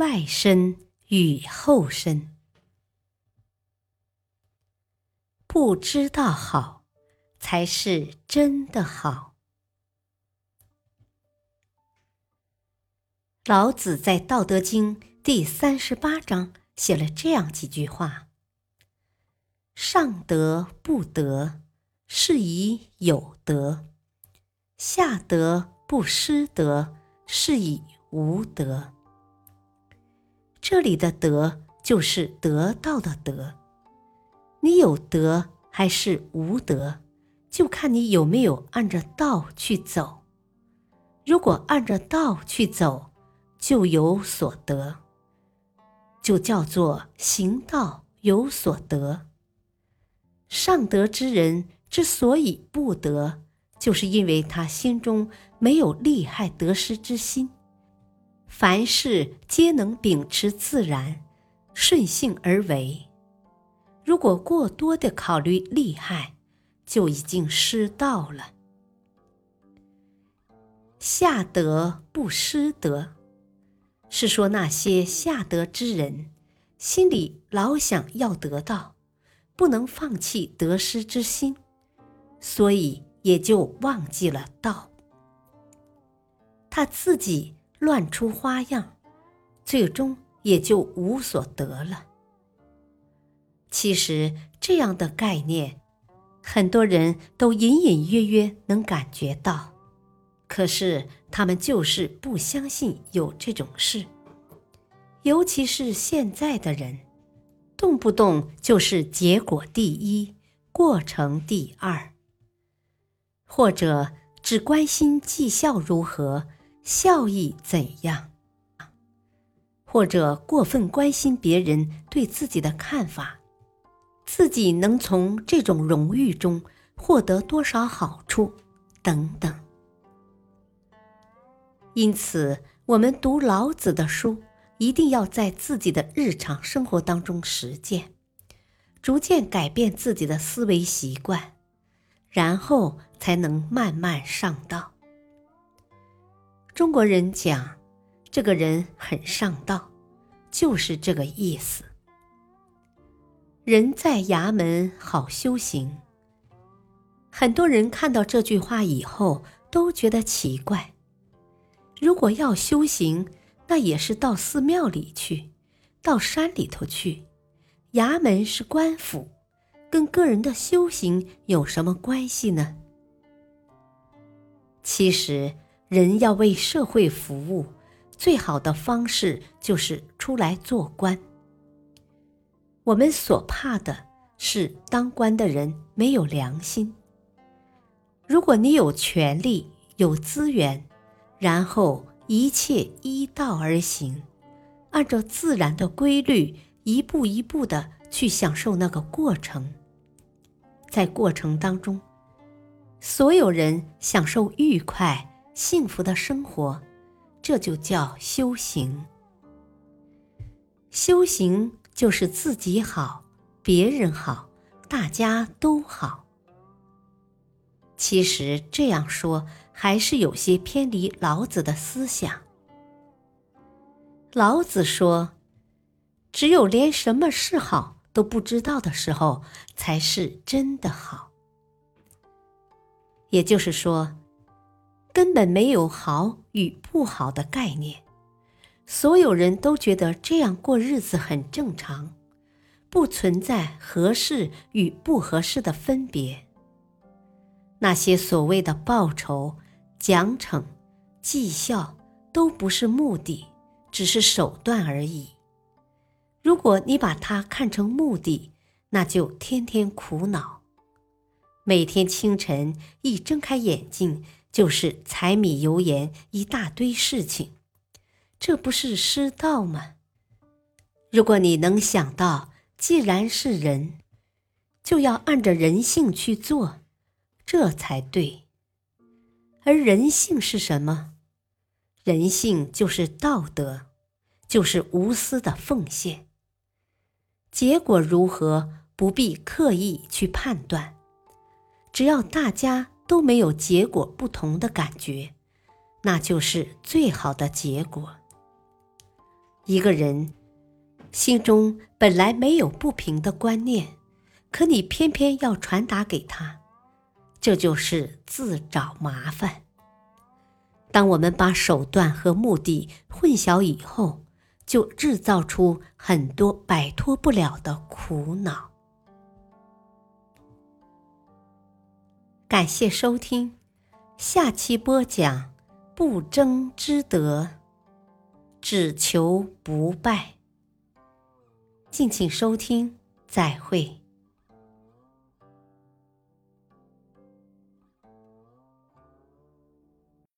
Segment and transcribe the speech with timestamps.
[0.00, 0.78] 外身
[1.08, 2.34] 与后身，
[5.46, 6.86] 不知道好，
[7.38, 9.34] 才是真的好。
[13.44, 18.28] 老子在《道德经》第三十八章写了这样几句话
[19.76, 21.60] ：“上德不德，
[22.06, 23.84] 是以有德；
[24.78, 26.96] 下德不失德，
[27.26, 28.94] 是以无德。”
[30.70, 33.54] 这里的“德”就是得到的“德”，
[34.62, 37.00] 你有德还是无德，
[37.50, 40.20] 就看你有没有按着道去走。
[41.26, 43.10] 如果按着道去走，
[43.58, 44.94] 就有所得，
[46.22, 49.26] 就叫做行道有所得。
[50.48, 53.42] 上德之人之所以不得，
[53.80, 57.50] 就是因为他心中没有利害得失之心。
[58.50, 61.22] 凡事皆能秉持自然，
[61.72, 63.08] 顺性而为。
[64.04, 66.34] 如果过多的考虑利害，
[66.84, 68.50] 就已经失道了。
[70.98, 73.14] 下德不失德，
[74.10, 76.30] 是说那些下德之人，
[76.76, 78.96] 心里老想要得到，
[79.54, 81.56] 不能放弃得失之心，
[82.40, 84.90] 所以也就忘记了道。
[86.68, 87.54] 他自己。
[87.80, 88.96] 乱出花样，
[89.64, 92.04] 最终也就无所得了。
[93.70, 95.80] 其实这样的概念，
[96.42, 99.72] 很多人都隐隐约约能感觉到，
[100.46, 104.04] 可是他们就是不相信有这种事。
[105.22, 106.98] 尤其是现在的人，
[107.76, 110.34] 动不动就是结果第一，
[110.70, 112.12] 过程第二，
[113.46, 116.46] 或者只关心绩效如何。
[116.82, 118.30] 效益怎样？
[119.84, 123.40] 或者过分关心别人对自己的看法，
[124.24, 126.62] 自己能从这种荣誉中
[126.94, 128.54] 获得多少好处
[129.02, 129.52] 等等。
[131.94, 134.40] 因此，我们读老子的书，
[134.78, 138.14] 一定要在自己的日常生活当中实践，
[139.02, 141.54] 逐渐改变自己的思维习惯，
[142.28, 144.89] 然后才能慢慢上道。
[146.80, 147.76] 中国人讲，
[148.30, 149.90] 这个人很上道，
[150.50, 151.84] 就是这个意思。
[153.64, 155.98] 人在衙门好修行。
[157.30, 160.94] 很多人看到这句话以后都觉得奇怪。
[162.00, 163.28] 如果要修行，
[163.66, 165.50] 那也是到寺庙里去，
[166.00, 167.26] 到山里头去。
[167.92, 169.28] 衙门是官府，
[169.90, 172.74] 跟个人的修行有什么关系呢？
[174.82, 175.54] 其实。
[175.90, 177.66] 人要为社会服务，
[178.16, 181.18] 最好的方式就是出来做官。
[182.84, 183.96] 我们所怕的
[184.38, 186.94] 是当官的人没有良心。
[188.24, 190.80] 如果你有权利、有资源，
[191.40, 194.22] 然后一切依道而行，
[194.90, 199.74] 按照自然的规律，一步一步的去享受那个过程，
[200.88, 202.00] 在过程当中，
[203.00, 205.26] 所有人享受愉快。
[205.60, 206.80] 幸福的生活，
[207.42, 209.04] 这就叫修行。
[210.90, 213.22] 修行就是自己好，
[213.62, 214.48] 别人好，
[214.88, 216.24] 大家都好。
[217.98, 222.40] 其实这样说还是有些偏离老子的思想。
[224.32, 225.32] 老子说
[226.32, 229.42] ：“只有连什么是好都不知道的时候，
[229.76, 231.30] 才是真的好。”
[233.28, 234.16] 也就是说。
[235.12, 238.02] 根本没有好与不好的概念，
[238.86, 242.14] 所有人都觉得这样过日子很正常，
[242.88, 246.46] 不存在合适与不合适的分别。
[247.80, 249.56] 那些所谓的报酬、
[249.98, 250.62] 奖惩、
[251.22, 251.96] 绩效
[252.32, 253.46] 都不是目的，
[253.90, 255.30] 只是手段而已。
[256.42, 258.52] 如果你把它看成目的，
[258.90, 260.60] 那就天天苦恼，
[261.64, 264.24] 每天清晨一睁开眼睛。
[264.52, 267.54] 就是柴米油盐一大堆事情，
[268.38, 269.94] 这不是失道吗？
[271.10, 273.98] 如果你能想到，既然是人，
[274.82, 276.80] 就要按着人性去做，
[277.44, 278.42] 这才对。
[279.64, 281.12] 而人性是什么？
[282.02, 283.82] 人性就是道德，
[284.48, 286.26] 就是无私的奉献。
[287.50, 290.96] 结果如何，不必刻意去判断，
[291.92, 295.34] 只要大家都没有结果不同的感觉，
[296.04, 298.14] 那就是最好的结果。
[299.66, 300.32] 一个人。
[301.10, 303.88] 心中本来没有不平的观念，
[304.52, 306.60] 可你偏偏要传达给他，
[307.40, 309.62] 这就是自找麻烦。
[310.92, 314.24] 当我们把手段和目的混淆以后，
[314.64, 318.70] 就制造出很多摆脱不了的苦恼。
[322.50, 323.54] 感谢收听，
[324.16, 325.52] 下期播讲
[325.94, 327.48] 不争之德，
[328.60, 330.34] 只求不败。
[331.92, 332.98] 敬请收听，
[333.28, 333.99] 再会。